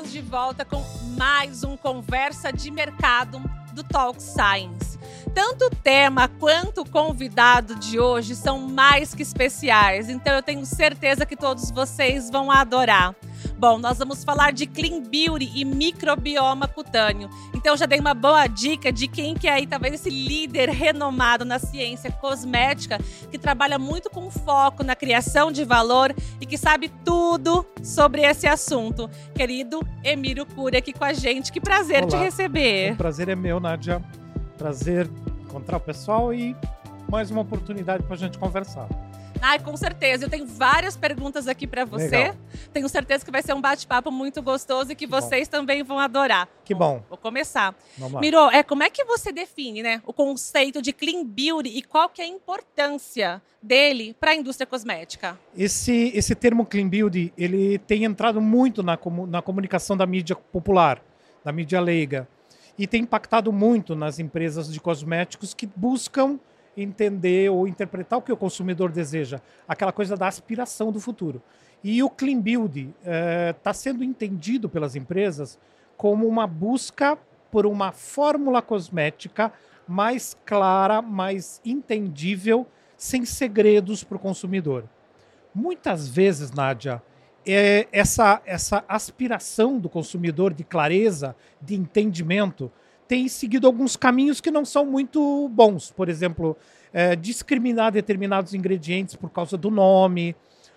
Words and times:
estamos 0.00 0.12
de 0.12 0.22
volta 0.22 0.64
com 0.64 0.82
mais 1.18 1.62
um 1.62 1.76
Conversa 1.76 2.50
de 2.50 2.70
Mercado 2.70 3.38
do 3.74 3.84
Talk 3.84 4.22
Science. 4.22 4.98
Tanto 5.34 5.66
o 5.66 5.70
tema 5.70 6.26
quanto 6.26 6.80
o 6.80 6.88
convidado 6.88 7.74
de 7.74 8.00
hoje 8.00 8.34
são 8.34 8.60
mais 8.60 9.14
que 9.14 9.22
especiais, 9.22 10.08
então 10.08 10.32
eu 10.34 10.42
tenho 10.42 10.64
certeza 10.64 11.26
que 11.26 11.36
todos 11.36 11.70
vocês 11.70 12.30
vão 12.30 12.50
adorar. 12.50 13.14
Bom, 13.60 13.76
nós 13.76 13.98
vamos 13.98 14.24
falar 14.24 14.54
de 14.54 14.66
clean 14.66 15.02
beauty 15.02 15.52
e 15.54 15.66
microbioma 15.66 16.66
cutâneo. 16.66 17.28
Então 17.54 17.76
já 17.76 17.84
dei 17.84 18.00
uma 18.00 18.14
boa 18.14 18.46
dica 18.46 18.90
de 18.90 19.06
quem 19.06 19.34
que 19.34 19.46
é 19.46 19.52
aí 19.52 19.66
talvez 19.66 19.92
esse 19.92 20.08
líder 20.08 20.70
renomado 20.70 21.44
na 21.44 21.58
ciência 21.58 22.10
cosmética 22.10 22.98
que 23.30 23.36
trabalha 23.36 23.78
muito 23.78 24.08
com 24.08 24.30
foco 24.30 24.82
na 24.82 24.96
criação 24.96 25.52
de 25.52 25.62
valor 25.62 26.14
e 26.40 26.46
que 26.46 26.56
sabe 26.56 26.90
tudo 27.04 27.66
sobre 27.82 28.22
esse 28.22 28.46
assunto. 28.46 29.10
Querido 29.34 29.86
Emílio 30.02 30.46
Cury 30.46 30.78
aqui 30.78 30.94
com 30.94 31.04
a 31.04 31.12
gente. 31.12 31.52
Que 31.52 31.60
prazer 31.60 32.04
Olá. 32.04 32.08
te 32.08 32.16
receber. 32.16 32.94
O 32.94 32.96
prazer 32.96 33.28
é 33.28 33.36
meu, 33.36 33.60
Nádia. 33.60 34.02
Prazer 34.56 35.06
encontrar 35.42 35.76
o 35.76 35.80
pessoal 35.80 36.32
e 36.32 36.56
mais 37.10 37.30
uma 37.30 37.42
oportunidade 37.42 38.04
para 38.04 38.14
a 38.14 38.18
gente 38.18 38.38
conversar. 38.38 38.88
Ai, 39.42 39.58
com 39.58 39.76
certeza. 39.76 40.26
Eu 40.26 40.30
tenho 40.30 40.46
várias 40.46 40.96
perguntas 40.96 41.48
aqui 41.48 41.66
para 41.66 41.84
você. 41.84 42.10
Legal. 42.10 42.36
Tenho 42.72 42.88
certeza 42.88 43.24
que 43.24 43.30
vai 43.30 43.42
ser 43.42 43.54
um 43.54 43.60
bate-papo 43.60 44.10
muito 44.10 44.42
gostoso 44.42 44.92
e 44.92 44.94
que, 44.94 45.06
Que 45.06 45.10
bom. 45.10 45.20
vocês 45.20 45.48
também 45.48 45.82
vão 45.82 45.98
adorar. 45.98 46.48
Que 46.64 46.74
bom. 46.74 47.02
Vou 47.08 47.16
começar. 47.16 47.74
Vamos 47.96 48.14
lá. 48.14 48.20
Miro, 48.20 48.50
é, 48.50 48.62
como 48.62 48.82
é 48.82 48.90
que 48.90 49.04
você 49.04 49.32
define 49.32 49.82
né, 49.82 50.02
o 50.06 50.12
conceito 50.12 50.82
de 50.82 50.92
clean 50.92 51.24
beauty 51.24 51.70
e 51.70 51.82
qual 51.82 52.08
que 52.08 52.20
é 52.20 52.24
a 52.24 52.28
importância 52.28 53.42
dele 53.62 54.14
para 54.18 54.32
a 54.32 54.34
indústria 54.34 54.66
cosmética? 54.66 55.38
Esse, 55.56 56.12
esse 56.14 56.34
termo 56.34 56.64
clean 56.66 56.88
beauty, 56.88 57.32
ele 57.36 57.78
tem 57.78 58.04
entrado 58.04 58.40
muito 58.40 58.82
na, 58.82 58.98
na 59.28 59.42
comunicação 59.42 59.96
da 59.96 60.06
mídia 60.06 60.36
popular, 60.36 61.02
da 61.44 61.52
mídia 61.52 61.80
leiga, 61.80 62.28
e 62.78 62.86
tem 62.86 63.02
impactado 63.02 63.52
muito 63.52 63.94
nas 63.94 64.18
empresas 64.18 64.72
de 64.72 64.80
cosméticos 64.80 65.52
que 65.52 65.66
buscam 65.66 66.38
entender 66.82 67.50
ou 67.50 67.66
interpretar 67.68 68.18
o 68.18 68.22
que 68.22 68.32
o 68.32 68.36
consumidor 68.36 68.90
deseja, 68.90 69.40
aquela 69.68 69.92
coisa 69.92 70.16
da 70.16 70.26
aspiração 70.26 70.90
do 70.90 71.00
futuro. 71.00 71.42
E 71.82 72.02
o 72.02 72.10
clean 72.10 72.40
beauty 72.40 72.94
está 73.56 73.72
sendo 73.72 74.04
entendido 74.04 74.68
pelas 74.68 74.94
empresas 74.96 75.58
como 75.96 76.26
uma 76.26 76.46
busca 76.46 77.16
por 77.50 77.66
uma 77.66 77.92
fórmula 77.92 78.62
cosmética 78.62 79.52
mais 79.86 80.36
clara, 80.44 81.02
mais 81.02 81.60
entendível, 81.64 82.66
sem 82.96 83.24
segredos 83.24 84.04
para 84.04 84.16
o 84.16 84.20
consumidor. 84.20 84.84
Muitas 85.54 86.06
vezes, 86.08 86.52
Nádia, 86.52 87.02
é 87.46 87.88
essa, 87.90 88.40
essa 88.44 88.84
aspiração 88.86 89.78
do 89.78 89.88
consumidor 89.88 90.54
de 90.54 90.62
clareza, 90.62 91.34
de 91.60 91.74
entendimento, 91.74 92.70
tem 93.10 93.26
seguido 93.26 93.66
alguns 93.66 93.96
caminhos 93.96 94.40
que 94.40 94.52
não 94.52 94.64
são 94.64 94.86
muito 94.86 95.48
bons. 95.48 95.90
Por 95.90 96.08
exemplo, 96.08 96.56
é, 96.92 97.16
discriminar 97.16 97.90
determinados 97.90 98.54
ingredientes 98.54 99.16
por 99.16 99.30
causa 99.30 99.56
do 99.56 99.68
nome, 99.68 100.36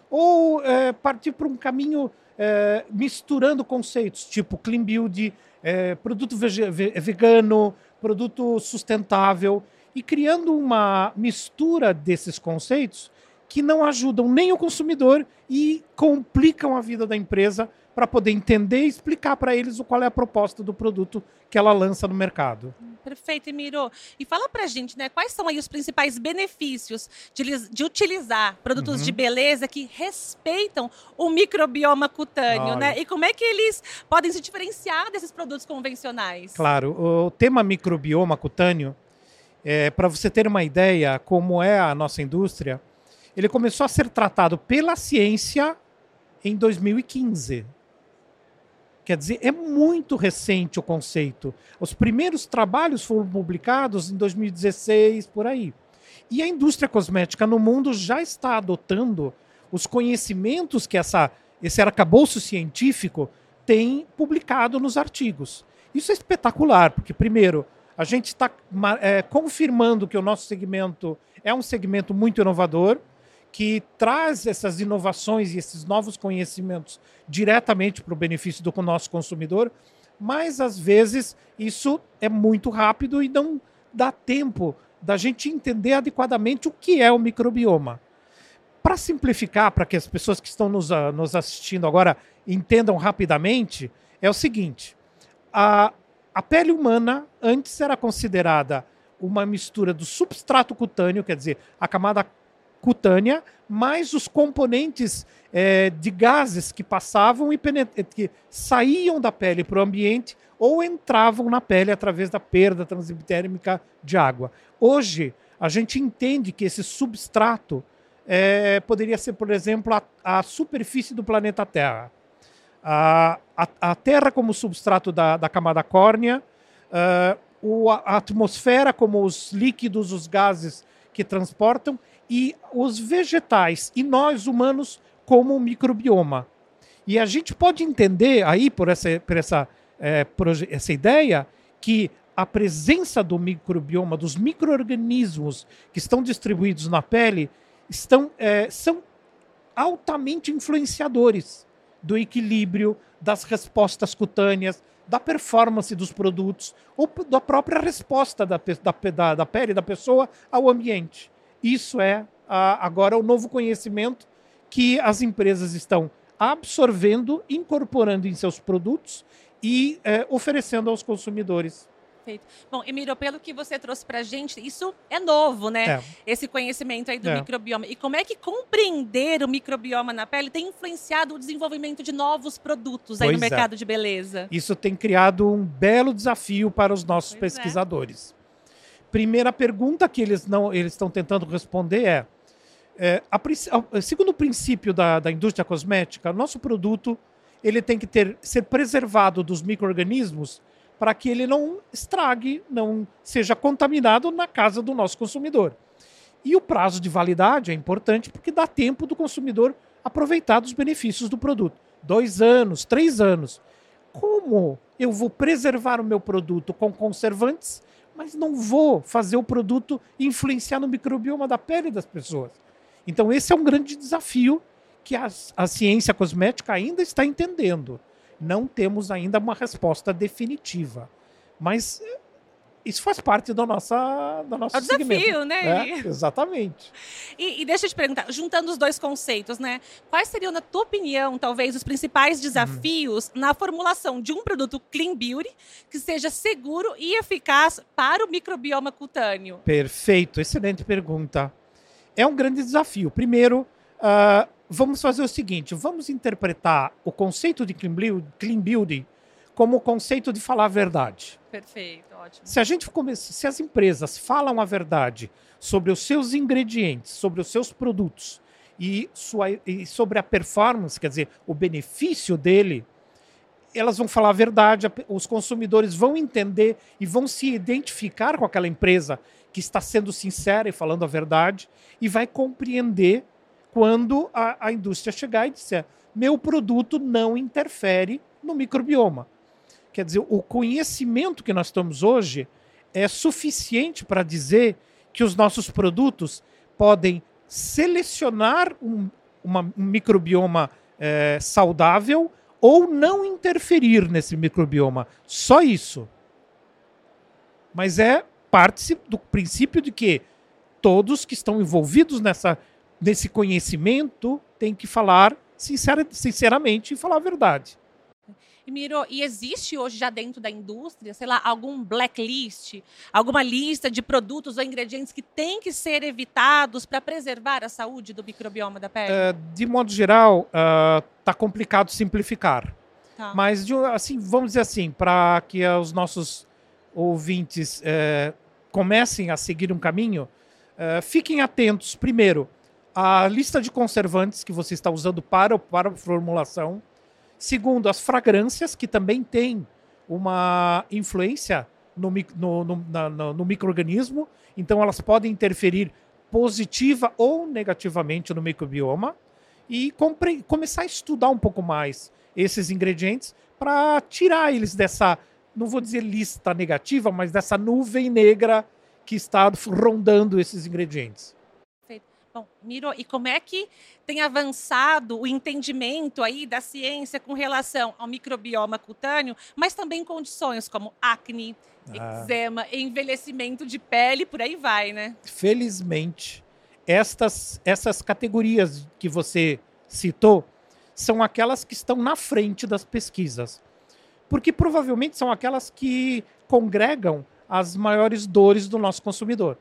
ou 0.09 0.59
é, 0.66 0.92
partir 0.92 1.31
para 1.34 1.48
um 1.48 1.56
caminho 1.56 2.09
é, 2.36 2.86
misturando 2.89 3.64
conceitos, 3.64 4.26
tipo 4.26 4.58
clean 4.58 4.81
beauty, 4.81 5.31
é, 5.61 5.94
produto 5.94 6.36
vegano, 6.36 7.76
produto 8.02 8.59
sustentável, 8.59 9.61
e 9.94 10.02
criando 10.02 10.58
uma 10.58 11.14
mistura 11.16 11.93
desses 11.93 12.39
conceitos 12.39 13.11
que 13.53 13.61
não 13.61 13.86
ajudam 13.86 14.27
nem 14.27 14.52
o 14.52 14.58
consumidor 14.58 15.23
e 15.47 15.83
complicam 15.95 16.75
a 16.75 16.81
vida 16.81 17.05
da 17.05 17.15
empresa 17.15 17.69
para 17.93 18.08
poder 18.08 18.31
entender 18.31 18.80
e 18.86 18.87
explicar 18.87 19.37
para 19.37 19.55
eles 19.55 19.80
o 19.80 19.83
qual 19.83 20.02
é 20.02 20.08
a 20.08 20.11
proposta 20.11 20.64
do 20.64 20.73
produto 20.73 21.21
que 21.52 21.58
ela 21.59 21.71
lança 21.71 22.08
no 22.08 22.15
mercado. 22.15 22.73
Perfeito, 23.03 23.47
Emiro. 23.52 23.92
E 24.19 24.25
fala 24.25 24.49
pra 24.49 24.65
gente, 24.65 24.97
né, 24.97 25.08
quais 25.08 25.31
são 25.33 25.47
aí 25.47 25.59
os 25.59 25.67
principais 25.67 26.17
benefícios 26.17 27.08
de, 27.31 27.69
de 27.69 27.83
utilizar 27.83 28.58
produtos 28.63 28.95
Uhum. 29.02 29.05
de 29.05 29.11
beleza 29.11 29.67
que 29.67 29.87
respeitam 29.93 30.89
o 31.15 31.30
microbioma 31.30 32.09
cutâneo, 32.09 32.63
Olha. 32.63 32.75
né? 32.77 32.97
E 32.97 33.05
como 33.05 33.23
é 33.23 33.33
que 33.33 33.43
eles 33.43 33.83
podem 34.09 34.31
se 34.31 34.42
diferenciar 34.42 35.11
desses 35.11 35.31
produtos 35.31 35.63
convencionais? 35.63 36.53
Claro, 36.55 36.99
o 36.99 37.30
tema 37.30 37.61
microbioma 37.61 38.36
cutâneo, 38.36 38.95
é, 39.63 39.92
para 39.92 40.08
você 40.08 40.27
ter 40.27 40.47
uma 40.47 40.63
ideia 40.63 41.19
como 41.19 41.61
é 41.61 41.80
a 41.80 41.93
nossa 41.93 42.19
indústria, 42.19 42.81
ele 43.36 43.49
começou 43.49 43.86
a 43.86 43.88
ser 43.88 44.10
tratado 44.10 44.58
pela 44.58 44.95
ciência 44.95 45.76
em 46.44 46.55
2015. 46.55 47.66
Quer 49.05 49.17
dizer, 49.17 49.39
é 49.42 49.52
muito 49.52 50.16
recente 50.16 50.80
o 50.80 50.83
conceito. 50.83 51.54
Os 51.80 51.93
primeiros 51.93 52.45
trabalhos 52.45 53.04
foram 53.04 53.27
publicados 53.27 54.10
em 54.10 54.16
2016, 54.16 55.27
por 55.27 55.45
aí. 55.45 55.73
E 56.32 56.42
a 56.42 56.48
indústria 56.48 56.88
cosmética 56.88 57.45
no 57.45 57.60
mundo 57.60 57.93
já 57.93 58.22
está 58.22 58.58
adotando 58.58 59.33
os 59.72 59.86
conhecimentos 59.86 60.88
que 60.88 60.98
essa, 60.98 61.32
esse 61.61 61.82
arcabouço 61.82 62.39
científico 62.39 63.30
tem 63.66 64.05
publicado 64.16 64.80
nos 64.80 64.98
artigos. 64.98 65.66
Isso 65.93 66.11
é 66.11 66.14
espetacular, 66.14 66.92
porque, 66.92 67.14
primeiro, 67.14 67.66
a 67.98 68.04
gente 68.04 68.27
está 68.27 68.49
é, 69.02 69.22
confirmando 69.22 70.08
que 70.08 70.17
o 70.17 70.22
nosso 70.22 70.48
segmento 70.48 71.17
é 71.43 71.54
um 71.54 71.61
segmento 71.61 72.14
muito 72.14 72.42
inovador, 72.42 72.99
que 73.53 73.83
traz 73.99 74.47
essas 74.47 74.80
inovações 74.80 75.53
e 75.53 75.59
esses 75.59 75.86
novos 75.86 76.17
conhecimentos 76.17 76.99
diretamente 77.30 78.02
para 78.02 78.11
o 78.11 78.17
benefício 78.17 78.64
do 78.64 78.73
nosso 78.81 79.11
consumidor, 79.11 79.71
mas 80.19 80.59
às 80.59 80.77
vezes 80.77 81.37
isso 81.58 82.02
é 82.19 82.27
muito 82.27 82.71
rápido 82.71 83.21
e 83.21 83.30
não 83.30 83.61
dá 83.93 84.11
tempo 84.11 84.75
da 84.99 85.17
gente 85.17 85.49
entender 85.49 85.93
adequadamente 85.93 86.67
o 86.67 86.71
que 86.71 86.99
é 86.99 87.11
o 87.11 87.19
microbioma. 87.19 88.02
Para 88.81 88.97
simplificar, 88.97 89.71
para 89.71 89.86
que 89.86 89.95
as 89.95 90.08
pessoas 90.08 90.39
que 90.39 90.47
estão 90.47 90.67
nos, 90.67 90.92
ah, 90.92 91.11
nos 91.11 91.36
assistindo 91.36 91.86
agora 91.86 92.17
entendam 92.47 92.97
rapidamente, 92.97 93.92
é 94.19 94.27
o 94.27 94.33
seguinte: 94.33 94.97
a, 95.53 95.93
a 96.33 96.42
pele 96.42 96.71
humana 96.71 97.27
antes 97.39 97.80
era 97.80 97.95
considerada 97.95 98.83
uma 99.21 99.45
mistura 99.45 99.93
do 99.93 100.03
substrato 100.03 100.73
cutâneo, 100.73 101.23
quer 101.23 101.36
dizer, 101.36 101.58
a 101.80 101.87
camada 101.87 102.25
cutânea, 102.83 103.42
mais 103.67 104.14
os 104.14 104.27
componentes 104.27 105.26
eh, 105.54 105.89
de 105.89 106.11
gases 106.11 106.70
que 106.70 106.83
passavam 106.83 107.54
e 107.54 107.55
eh, 107.95 108.04
que 108.04 108.30
saíam 108.49 109.21
da 109.21 109.32
pele 109.32 109.64
para 109.64 109.80
o 109.80 109.82
ambiente 109.82 110.38
ou 110.60 110.83
entravam 110.83 111.49
na 111.49 111.61
pele 111.61 111.92
através 111.92 112.30
da 112.30 112.42
perda 112.42 112.86
transepidérmica 112.86 113.82
de 114.04 114.17
água. 114.17 114.52
Hoje, 114.82 115.33
a 115.58 115.70
gente 115.70 115.98
entende 115.98 116.52
que 116.52 116.66
esse 116.66 116.83
substrato 116.83 117.82
eh, 118.27 118.82
poderia 118.82 119.17
ser, 119.17 119.32
por 119.33 119.49
exemplo, 119.49 119.93
a, 119.93 120.04
a 120.22 120.43
superfície 120.43 121.16
do 121.16 121.23
planeta 121.23 121.66
Terra. 121.66 122.11
A, 122.83 123.39
a, 123.55 123.67
a 123.80 123.95
Terra 123.95 124.30
como 124.30 124.54
substrato 124.54 125.10
da, 125.10 125.38
da 125.38 125.48
camada 125.48 125.82
córnea, 125.83 126.43
a 126.92 127.38
a 128.06 128.18
atmosfera 128.18 128.92
como 128.92 129.24
os 129.24 129.54
líquidos, 129.54 130.12
os 130.12 130.27
gases 130.27 130.86
que 131.13 131.24
transportam, 131.24 131.98
e 132.30 132.56
os 132.74 133.00
vegetais 133.00 133.92
e 133.95 134.04
nós 134.04 134.48
humanos 134.48 135.01
como 135.25 135.60
microbioma. 135.60 136.48
E 137.06 137.19
a 137.19 137.25
gente 137.25 137.54
pode 137.54 137.84
entender 137.84 138.44
aí, 138.44 138.69
por 138.69 138.88
essa, 138.88 139.19
por 139.19 139.38
essa, 139.38 139.68
eh, 140.00 140.24
proje- 140.24 140.68
essa 140.72 140.94
ideia, 140.94 141.46
que 141.81 142.10
a 142.36 142.46
presença 142.46 143.24
do 143.24 143.38
microbioma, 143.38 144.18
dos 144.18 144.36
micro-organismos 144.36 145.68
que 145.92 146.00
estão 146.00 146.24
distribuídos 146.24 146.88
na 146.88 147.02
pele, 147.02 147.50
estão, 147.90 148.31
eh, 148.40 148.69
são 148.69 149.04
altamente 149.76 150.52
influenciadores 150.52 151.68
do 152.02 152.18
equilíbrio, 152.18 152.98
das 153.19 153.44
respostas 153.44 154.16
cutâneas, 154.16 154.84
da 155.08 155.19
performance 155.19 155.94
dos 155.96 156.12
produtos, 156.12 156.74
ou 156.96 157.10
da 157.30 157.42
própria 157.42 157.80
resposta 157.80 158.46
da, 158.46 158.58
da, 158.58 159.12
da, 159.12 159.36
da 159.36 159.46
pele 159.46 159.74
da 159.74 159.81
pessoa 159.81 160.30
ao 160.52 160.69
ambiente. 160.69 161.30
Isso 161.63 162.01
é 162.01 162.27
ah, 162.48 162.86
agora 162.86 163.18
o 163.18 163.24
novo 163.24 163.48
conhecimento 163.50 164.27
que 164.69 165.00
as 165.00 165.21
empresas 165.21 165.74
estão 165.74 166.12
absorvendo, 166.38 167.44
incorporando 167.50 168.27
em 168.27 168.33
seus 168.33 168.60
produtos 168.60 169.24
e 169.62 170.00
eh, 170.04 170.25
oferecendo 170.30 170.89
aos 170.89 171.01
consumidores. 171.01 171.88
Perfeito. 172.25 172.45
Bom, 172.71 172.81
Emílio, 172.86 173.15
pelo 173.18 173.38
que 173.39 173.54
você 173.54 173.77
trouxe 173.77 174.06
pra 174.06 174.24
gente, 174.24 174.65
isso 174.65 174.94
é 175.10 175.19
novo, 175.19 175.69
né? 175.69 175.86
É. 175.95 176.04
Esse 176.25 176.48
conhecimento 176.48 177.12
aí 177.12 177.19
do 177.19 177.30
É. 177.30 177.36
microbioma. 177.36 177.86
E 177.86 177.95
como 177.98 178.16
é 178.16 178.24
que 178.24 178.36
compreender 178.36 179.44
o 179.44 179.48
microbioma 179.48 180.13
na 180.13 180.25
pele 180.25 180.50
tem 180.50 180.69
influenciado 180.69 181.36
o 181.36 181.39
desenvolvimento 181.39 182.01
de 182.01 182.12
novos 182.13 182.57
produtos 182.57 183.21
aí 183.21 183.27
no 183.31 183.39
Pois 183.39 183.42
é. 183.42 183.50
mercado 183.50 183.75
de 183.75 183.83
beleza? 183.86 184.48
Isso 184.50 184.74
tem 184.75 184.95
criado 184.95 185.50
um 185.51 185.63
belo 185.66 186.13
desafio 186.13 186.71
para 186.71 186.94
os 186.94 187.04
nossos 187.04 187.31
Pois 187.36 187.54
é. 187.54 187.57
pesquisadores. 187.57 188.33
Primeira 189.13 189.54
pergunta 189.54 190.10
que 190.10 190.24
eles 190.24 190.48
não 190.48 190.74
eles 190.74 190.94
estão 190.94 191.07
tentando 191.07 191.45
responder 191.45 192.04
é, 192.04 192.25
é, 192.98 193.21
a 193.30 193.38
a- 193.38 194.01
segundo 194.01 194.30
o 194.30 194.33
princípio 194.33 194.92
da, 194.92 195.19
da 195.19 195.30
indústria 195.31 195.63
cosmética, 195.63 196.33
nosso 196.33 196.57
produto 196.57 197.15
ele 197.63 197.80
tem 197.80 198.00
que 198.00 198.07
ter, 198.07 198.36
ser 198.42 198.63
preservado 198.63 199.44
dos 199.44 199.62
micro-organismos 199.62 200.60
para 200.98 201.13
que 201.13 201.30
ele 201.30 201.45
não 201.45 201.77
estrague, 201.94 202.63
não 202.68 203.07
seja 203.24 203.56
contaminado 203.56 204.31
na 204.31 204.48
casa 204.48 204.81
do 204.81 204.95
nosso 204.95 205.16
consumidor. 205.16 205.75
E 206.44 206.56
o 206.56 206.62
prazo 206.62 207.00
de 207.00 207.07
validade 207.07 207.69
é 207.69 207.74
importante 207.75 208.31
porque 208.31 208.51
dá 208.51 208.66
tempo 208.66 209.06
do 209.06 209.16
consumidor 209.16 209.75
aproveitar 210.04 210.59
dos 210.59 210.74
benefícios 210.74 211.30
do 211.30 211.38
produto. 211.38 211.80
Dois 212.01 212.42
anos, 212.42 212.83
três 212.83 213.21
anos. 213.21 213.62
Como 214.12 214.80
eu 214.98 215.12
vou 215.12 215.30
preservar 215.30 216.01
o 216.01 216.04
meu 216.04 216.19
produto 216.19 216.74
com 216.74 216.92
conservantes, 216.92 217.83
mas 218.15 218.33
não 218.33 218.56
vou 218.56 219.01
fazer 219.01 219.38
o 219.38 219.44
produto 219.44 220.00
influenciar 220.19 220.80
no 220.80 220.88
microbioma 220.88 221.48
da 221.48 221.57
pele 221.57 221.92
das 221.92 222.06
pessoas? 222.06 222.51
Então, 223.06 223.31
esse 223.31 223.51
é 223.51 223.56
um 223.56 223.63
grande 223.63 223.95
desafio 223.95 224.62
que 225.04 225.15
a, 225.15 225.27
a 225.57 225.68
ciência 225.68 226.13
cosmética 226.13 226.74
ainda 226.74 227.01
está 227.01 227.25
entendendo. 227.25 228.00
Não 228.39 228.65
temos 228.65 229.12
ainda 229.12 229.39
uma 229.39 229.54
resposta 229.54 230.13
definitiva. 230.13 231.10
Mas 231.60 232.01
isso 232.85 233.01
faz 233.01 233.19
parte 233.19 233.53
do, 233.53 233.65
nossa, 233.65 234.44
do 234.44 234.57
nosso 234.57 234.75
é 234.75 234.80
o 234.80 234.81
desafio, 234.81 235.07
segmento. 235.07 235.45
né? 235.45 235.89
É, 235.89 235.97
exatamente. 236.07 236.91
E, 237.38 237.62
e, 237.62 237.65
deixa 237.65 237.85
eu 237.85 237.89
te 237.89 237.95
perguntar, 237.95 238.31
juntando 238.31 238.71
os 238.71 238.77
dois 238.77 239.00
conceitos, 239.00 239.57
né? 239.57 239.80
Quais 240.09 240.27
seriam, 240.27 240.51
na 240.51 240.62
tua 240.62 240.83
opinião, 240.83 241.38
talvez, 241.38 241.75
os 241.75 241.83
principais 241.83 242.41
desafios 242.41 243.31
uhum. 243.33 243.41
na 243.41 243.53
formulação 243.53 244.21
de 244.21 244.33
um 244.33 244.44
produto 244.44 244.80
clean 244.91 245.15
beauty 245.15 245.50
que 245.89 246.00
seja 246.00 246.30
seguro 246.30 246.94
e 246.97 247.18
eficaz 247.18 247.80
para 247.95 248.25
o 248.25 248.30
microbioma 248.30 248.91
cutâneo? 248.91 249.59
Perfeito, 249.63 250.41
excelente 250.41 250.83
pergunta. 250.83 251.53
É 252.15 252.27
um 252.27 252.35
grande 252.35 252.62
desafio. 252.62 253.09
Primeiro, 253.09 253.65
uh, 254.00 254.47
vamos 254.69 255.01
fazer 255.01 255.24
o 255.24 255.27
seguinte: 255.27 255.74
vamos 255.74 256.09
interpretar 256.09 256.91
o 257.03 257.12
conceito 257.12 257.65
de 257.65 257.74
clean 257.74 258.59
beauty 258.59 259.06
como 259.56 259.78
o 259.78 259.82
conceito 259.82 260.34
de 260.34 260.40
falar 260.40 260.66
a 260.66 260.70
verdade. 260.70 261.40
Perfeito, 261.52 262.14
ótimo. 262.16 262.46
Se 262.46 262.60
a 262.60 262.64
gente 262.64 262.90
começa, 262.90 263.32
se 263.32 263.46
as 263.46 263.60
empresas 263.60 264.18
falam 264.18 264.60
a 264.60 264.66
verdade 264.66 265.30
sobre 265.60 265.92
os 265.92 266.00
seus 266.00 266.34
ingredientes, 266.34 267.12
sobre 267.12 267.42
os 267.42 267.48
seus 267.48 267.72
produtos 267.72 268.42
e, 268.80 269.10
sua, 269.14 269.52
e 269.66 269.86
sobre 269.86 270.18
a 270.18 270.24
performance, 270.24 271.00
quer 271.00 271.10
dizer, 271.10 271.28
o 271.46 271.54
benefício 271.54 272.36
dele, 272.36 272.84
elas 273.76 273.98
vão 273.98 274.08
falar 274.08 274.30
a 274.30 274.34
verdade, 274.34 274.92
os 275.08 275.28
consumidores 275.28 275.94
vão 275.94 276.18
entender 276.18 276.76
e 277.00 277.06
vão 277.06 277.28
se 277.28 277.54
identificar 277.54 278.38
com 278.38 278.46
aquela 278.46 278.68
empresa 278.68 279.20
que 279.52 279.60
está 279.60 279.80
sendo 279.80 280.12
sincera 280.12 280.68
e 280.68 280.72
falando 280.72 281.04
a 281.04 281.08
verdade 281.08 281.70
e 282.02 282.10
vai 282.10 282.26
compreender 282.26 283.24
quando 283.72 284.30
a, 284.34 284.68
a 284.68 284.72
indústria 284.72 285.12
chegar 285.12 285.48
e 285.48 285.52
disser: 285.52 285.86
meu 286.16 286.38
produto 286.38 286.98
não 286.98 287.38
interfere 287.38 288.20
no 288.44 288.56
microbioma. 288.56 289.28
Quer 289.94 290.04
dizer, 290.04 290.25
o 290.28 290.42
conhecimento 290.42 291.44
que 291.44 291.54
nós 291.54 291.68
estamos 291.68 292.01
hoje 292.01 292.48
é 292.94 293.07
suficiente 293.07 294.04
para 294.04 294.24
dizer 294.24 294.75
que 295.13 295.24
os 295.24 295.36
nossos 295.36 295.69
produtos 295.69 296.44
podem 296.75 297.22
selecionar 297.48 298.75
um, 298.81 299.07
uma, 299.44 299.62
um 299.78 299.84
microbioma 299.84 300.72
é, 301.00 301.38
saudável 301.40 302.31
ou 302.60 302.88
não 302.88 303.24
interferir 303.24 304.10
nesse 304.10 304.36
microbioma. 304.36 305.07
Só 305.28 305.62
isso. 305.62 306.10
Mas 307.74 308.00
é 308.00 308.25
parte 308.50 308.98
do 309.07 309.19
princípio 309.19 309.80
de 309.80 309.92
que 309.92 310.22
todos 310.81 311.25
que 311.25 311.36
estão 311.36 311.62
envolvidos 311.62 312.19
nessa, 312.19 312.57
nesse 313.00 313.30
conhecimento 313.30 314.42
têm 314.57 314.74
que 314.74 314.88
falar 314.88 315.38
sinceramente 315.57 316.94
e 316.94 316.98
falar 316.98 317.18
a 317.18 317.19
verdade. 317.19 317.78
E 318.65 318.71
Miro, 318.71 319.06
e 319.10 319.21
existe 319.21 319.77
hoje 319.77 319.98
já 319.98 320.10
dentro 320.10 320.39
da 320.39 320.50
indústria, 320.50 321.13
sei 321.13 321.27
lá, 321.27 321.42
algum 321.44 321.83
blacklist, 321.83 322.81
alguma 323.12 323.44
lista 323.44 323.92
de 323.92 324.01
produtos 324.01 324.57
ou 324.57 324.63
ingredientes 324.63 325.12
que 325.12 325.21
tem 325.21 325.60
que 325.60 325.74
ser 325.74 326.01
evitados 326.01 326.86
para 326.86 327.01
preservar 327.01 327.63
a 327.65 327.69
saúde 327.69 328.13
do 328.13 328.24
microbioma 328.24 328.80
da 328.80 328.88
pele? 328.88 329.12
Uh, 329.12 329.54
de 329.54 329.65
modo 329.65 329.92
geral, 329.92 330.48
está 331.19 331.33
uh, 331.33 331.36
complicado 331.36 331.92
simplificar. 331.92 332.74
Tá. 333.18 333.33
Mas, 333.36 333.65
de, 333.65 333.75
assim, 333.75 334.18
vamos 334.18 334.51
dizer 334.51 334.62
assim, 334.62 334.92
para 334.92 335.44
que 335.45 335.66
os 335.68 335.92
nossos 335.92 336.48
ouvintes 336.95 337.81
uh, 337.81 338.33
comecem 338.71 339.30
a 339.30 339.36
seguir 339.36 339.74
um 339.74 339.80
caminho, 339.80 340.24
uh, 340.77 341.01
fiquem 341.01 341.42
atentos, 341.42 341.95
primeiro, 341.95 342.48
à 342.95 343.27
lista 343.27 343.59
de 343.59 343.69
conservantes 343.69 344.42
que 344.42 344.54
você 344.54 344.74
está 344.74 344.89
usando 344.89 345.21
para, 345.21 345.59
para 345.59 345.89
a 345.89 345.95
formulação 345.95 346.81
Segundo, 347.44 347.90
as 347.90 348.00
fragrâncias, 348.00 348.74
que 348.74 348.88
também 348.88 349.22
têm 349.22 349.68
uma 350.07 350.86
influência 350.90 351.68
no, 351.94 352.10
no, 352.38 352.63
no, 352.63 353.34
no, 353.34 353.44
microorganismo, 353.44 354.30
então 354.56 354.81
elas 354.81 355.01
podem 355.01 355.30
interferir 355.30 355.92
positiva 356.31 357.12
ou 357.18 357.45
negativamente 357.45 358.34
no 358.34 358.42
microbioma 358.42 359.13
e 359.69 359.94
começar 360.48 360.84
a 360.84 360.86
estudar 360.86 361.28
um 361.31 361.38
pouco 361.38 361.62
mais 361.62 362.13
esses 362.34 362.69
ingredientes 362.69 363.36
para 363.60 364.00
tirar 364.00 364.54
eles 364.54 364.74
dessa, 364.74 365.18
não 365.54 365.68
vou 365.68 365.81
dizer 365.81 366.00
lista 366.00 366.54
negativa, 366.54 367.12
mas 367.12 367.30
dessa 367.30 367.57
nuvem 367.57 368.10
negra 368.10 368.66
que 369.06 369.16
está 369.16 369.51
rondando 369.68 370.40
esses 370.40 370.66
ingredientes. 370.66 371.36
Bom, 372.35 372.47
Miro, 372.63 372.91
e 372.97 373.03
como 373.03 373.27
é 373.27 373.39
que 373.39 373.69
tem 374.07 374.21
avançado 374.21 375.19
o 375.19 375.27
entendimento 375.27 376.24
aí 376.24 376.47
da 376.47 376.59
ciência 376.59 377.19
com 377.19 377.33
relação 377.33 377.94
ao 377.95 378.07
microbioma 378.07 378.80
cutâneo, 378.80 379.35
mas 379.56 379.75
também 379.75 380.03
condições 380.03 380.68
como 380.68 380.91
acne, 381.00 381.56
ah. 381.89 382.21
eczema, 382.24 382.65
envelhecimento 382.71 383.68
de 383.68 383.77
pele, 383.77 384.25
por 384.25 384.41
aí 384.41 384.56
vai, 384.56 384.91
né? 384.91 385.15
Felizmente, 385.21 386.44
estas, 386.88 387.62
essas 387.63 388.01
categorias 388.01 388.88
que 388.97 389.07
você 389.07 389.59
citou 389.88 390.44
são 390.95 391.21
aquelas 391.21 391.63
que 391.63 391.75
estão 391.75 391.97
na 391.97 392.15
frente 392.15 392.65
das 392.65 392.83
pesquisas. 392.83 393.62
Porque 394.27 394.51
provavelmente 394.51 395.15
são 395.19 395.31
aquelas 395.31 395.69
que 395.69 396.23
congregam 396.47 397.23
as 397.47 397.75
maiores 397.75 398.25
dores 398.25 398.68
do 398.68 398.80
nosso 398.80 399.04
consumidor. 399.04 399.56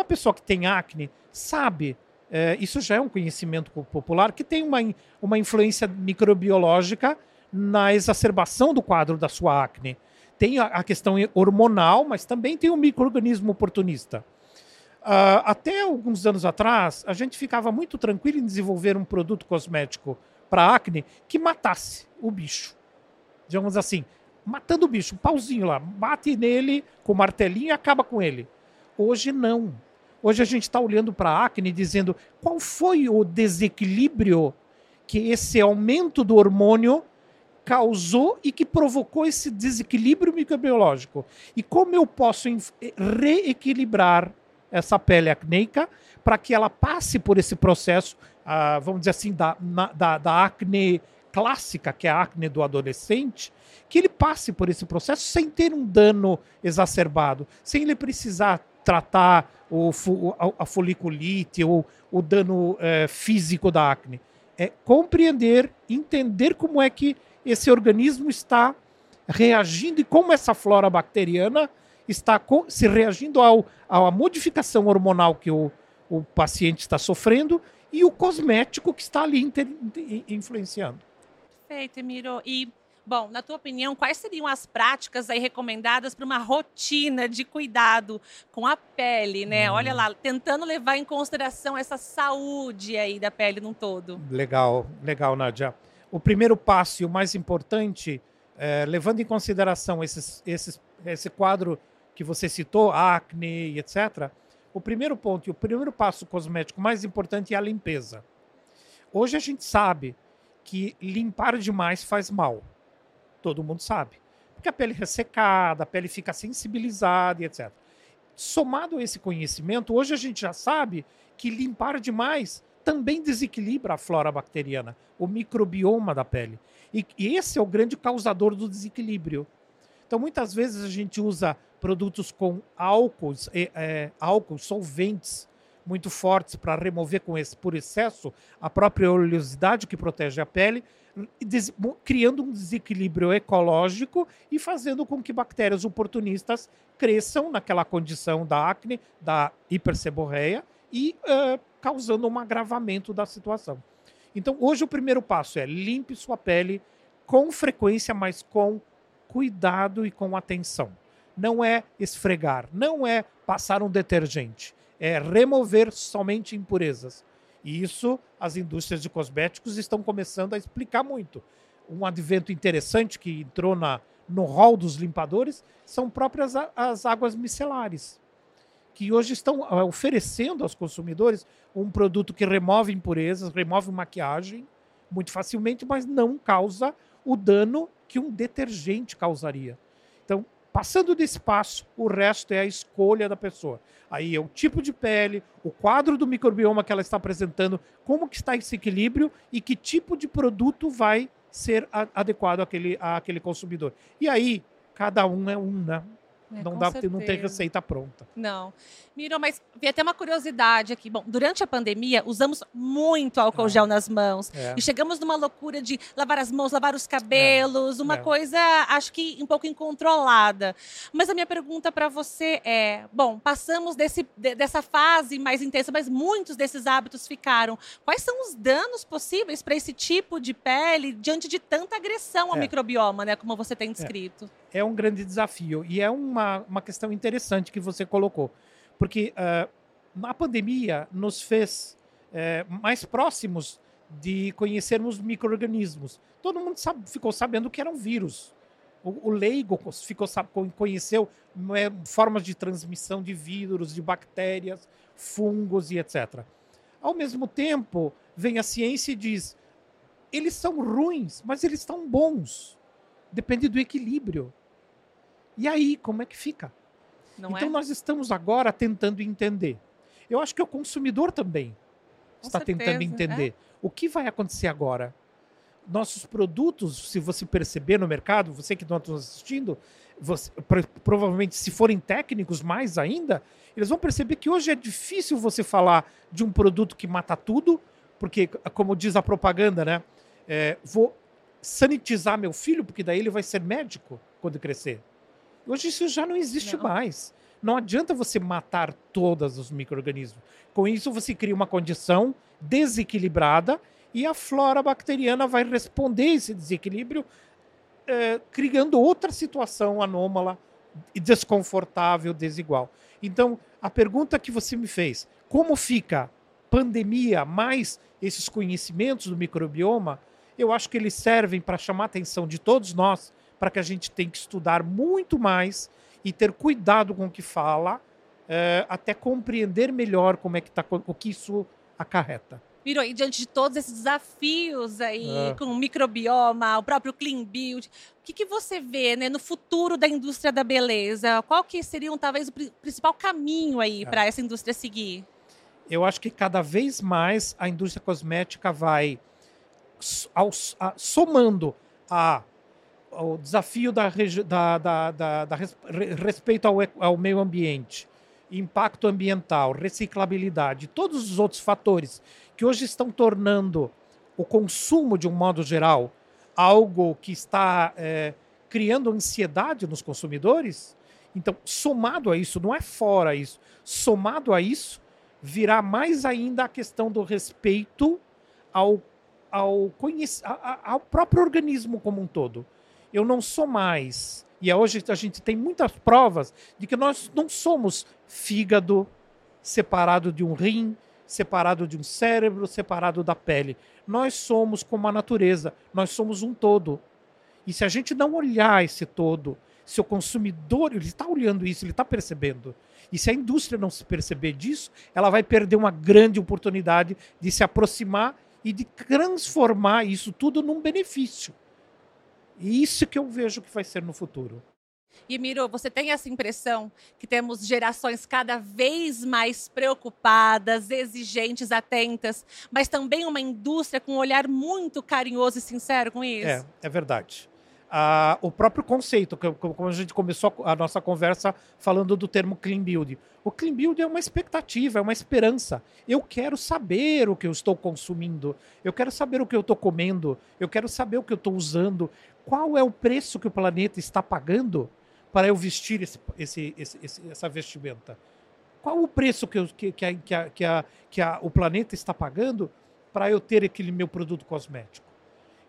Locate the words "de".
87.28-87.44, 169.02-169.10, 194.82-194.92, 200.16-200.26, 215.80-215.98, 230.40-230.54, 231.46-231.58, 244.20-244.52, 252.42-252.54, 253.22-253.32, 253.94-254.02, 286.32-286.42, 322.46-322.58, 333.38-333.46, 365.18-365.28, 386.78-386.86, 390.32-390.44, 391.86-391.96, 407.40-407.50, 408.72-408.84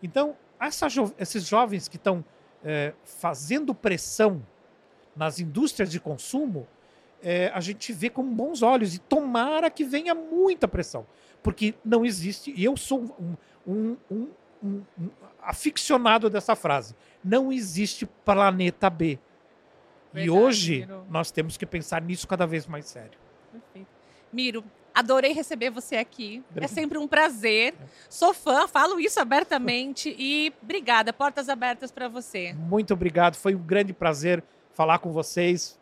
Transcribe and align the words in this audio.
Então, 0.02 0.36
jo 0.88 1.12
esses 1.18 1.46
jovens 1.46 1.88
que 1.88 1.96
estão 1.96 2.24
é, 2.64 2.92
fazendo 3.04 3.74
pressão 3.74 4.44
nas 5.14 5.38
indústrias 5.38 5.90
de 5.90 6.00
consumo, 6.00 6.66
é, 7.22 7.50
a 7.54 7.60
gente 7.60 7.92
vê 7.92 8.10
com 8.10 8.24
bons 8.24 8.62
olhos 8.62 8.94
e 8.94 8.98
tomara 8.98 9.70
que 9.70 9.84
venha 9.84 10.14
muita 10.14 10.66
pressão, 10.66 11.06
porque 11.42 11.74
não 11.84 12.04
existe, 12.04 12.52
e 12.56 12.64
eu 12.64 12.76
sou 12.76 13.14
um, 13.18 13.36
um, 13.66 13.96
um, 14.10 14.28
um 14.62 15.10
aficionado 15.40 16.28
dessa 16.28 16.56
frase, 16.56 16.94
não 17.22 17.52
existe 17.52 18.06
planeta 18.06 18.90
B. 18.90 19.18
Verdade, 20.12 20.26
e 20.26 20.30
hoje 20.30 20.78
Miro. 20.80 21.06
nós 21.08 21.30
temos 21.30 21.56
que 21.56 21.64
pensar 21.64 22.02
nisso 22.02 22.26
cada 22.26 22.46
vez 22.46 22.66
mais 22.66 22.86
sério. 22.86 23.18
Perfeito. 23.50 23.88
Miro, 24.32 24.64
adorei 24.94 25.32
receber 25.32 25.70
você 25.70 25.96
aqui. 25.96 26.42
É 26.56 26.66
sempre 26.66 26.98
um 26.98 27.08
prazer. 27.08 27.74
Sou 28.08 28.34
fã, 28.34 28.66
falo 28.66 29.00
isso 29.00 29.20
abertamente 29.20 30.14
e 30.18 30.52
obrigada. 30.62 31.12
Portas 31.12 31.48
abertas 31.48 31.90
para 31.90 32.08
você. 32.08 32.52
Muito 32.54 32.92
obrigado. 32.92 33.36
Foi 33.36 33.54
um 33.54 33.62
grande 33.62 33.92
prazer 33.92 34.42
falar 34.74 34.98
com 34.98 35.12
vocês 35.12 35.78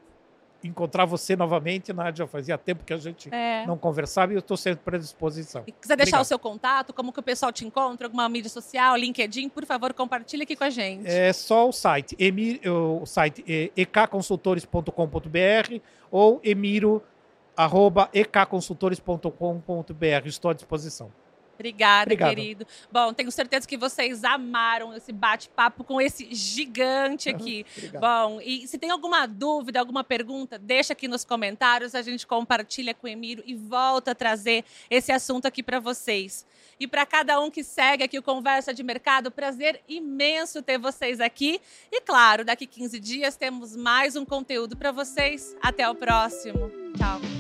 encontrar 0.63 1.05
você 1.05 1.37
novamente, 1.37 1.93
Nádia. 1.93 2.27
Fazia 2.27 2.59
tempo 2.59 2.85
que 2.85 2.93
a 2.93 2.97
gente 2.97 3.33
é. 3.33 3.65
não 3.67 3.79
conversava 3.79 4.33
e 4.33 4.37
eu 4.37 4.41
estou 4.41 4.57
sempre 4.57 4.97
à 4.97 4.99
disposição. 4.99 5.63
E 5.67 5.73
quiser 5.73 5.97
deixar 5.97 6.19
Obrigado. 6.19 6.25
o 6.25 6.29
seu 6.29 6.39
contato, 6.39 6.93
como 6.93 7.13
que 7.13 7.21
o 7.21 7.23
pessoal 7.23 7.53
te 7.53 7.65
encontra, 7.65 8.07
alguma 8.07 8.29
mídia 8.29 8.51
social, 8.51 8.97
LinkedIn, 8.97 9.49
por 9.49 9.65
favor, 9.65 9.95
compartilhe 9.95 10.43
aqui 10.43 10.57
com 10.57 10.65
a 10.65 10.71
gente. 10.71 11.07
É 11.07 11.33
só 11.33 11.69
o 11.69 11.73
site, 11.73 12.17
emir, 12.19 12.61
o 12.69 13.07
site 13.07 13.45
é 13.49 13.71
ekconsultores.com.br 13.77 15.81
ou 16.11 16.41
emiro, 16.43 17.03
arroba 17.61 18.09
ekconsultores.com.br. 18.15 20.27
Estou 20.27 20.51
à 20.51 20.55
disposição. 20.55 21.13
Obrigada, 21.61 22.05
Obrigado. 22.05 22.29
querido. 22.31 22.67
Bom, 22.91 23.13
tenho 23.13 23.31
certeza 23.31 23.69
que 23.69 23.77
vocês 23.77 24.25
amaram 24.25 24.95
esse 24.95 25.13
bate-papo 25.13 25.85
com 25.85 26.01
esse 26.01 26.35
gigante 26.35 27.29
aqui. 27.29 27.67
Bom, 28.01 28.41
e 28.41 28.67
se 28.67 28.79
tem 28.79 28.89
alguma 28.89 29.27
dúvida, 29.27 29.79
alguma 29.79 30.03
pergunta, 30.03 30.59
deixa 30.59 30.95
aqui 30.95 31.07
nos 31.07 31.23
comentários, 31.23 31.95
a 31.95 32.01
gente 32.01 32.27
compartilha 32.27 32.95
com 32.95 33.07
o 33.07 33.11
Emílio 33.11 33.45
e 33.47 33.55
volta 33.55 34.13
a 34.13 34.15
trazer 34.15 34.65
esse 34.89 35.13
assunto 35.13 35.45
aqui 35.45 35.63
para 35.63 35.79
vocês. 35.79 36.47
E 36.79 36.87
para 36.87 37.05
cada 37.05 37.39
um 37.39 37.51
que 37.51 37.63
segue 37.63 38.05
aqui 38.05 38.19
o 38.19 38.23
Conversa 38.23 38.73
de 38.73 38.83
Mercado, 38.83 39.31
prazer 39.31 39.83
imenso 39.87 40.63
ter 40.63 40.79
vocês 40.79 41.21
aqui. 41.21 41.61
E 41.93 42.01
claro, 42.01 42.43
daqui 42.43 42.67
15 42.67 42.99
dias 42.99 43.37
temos 43.37 43.77
mais 43.77 44.17
um 44.17 44.25
conteúdo 44.25 44.79
para 44.79 44.93
vocês. 44.93 45.55
Até 45.61 45.87
o 45.87 45.95
próximo. 45.95 46.71
Tchau. 46.97 47.40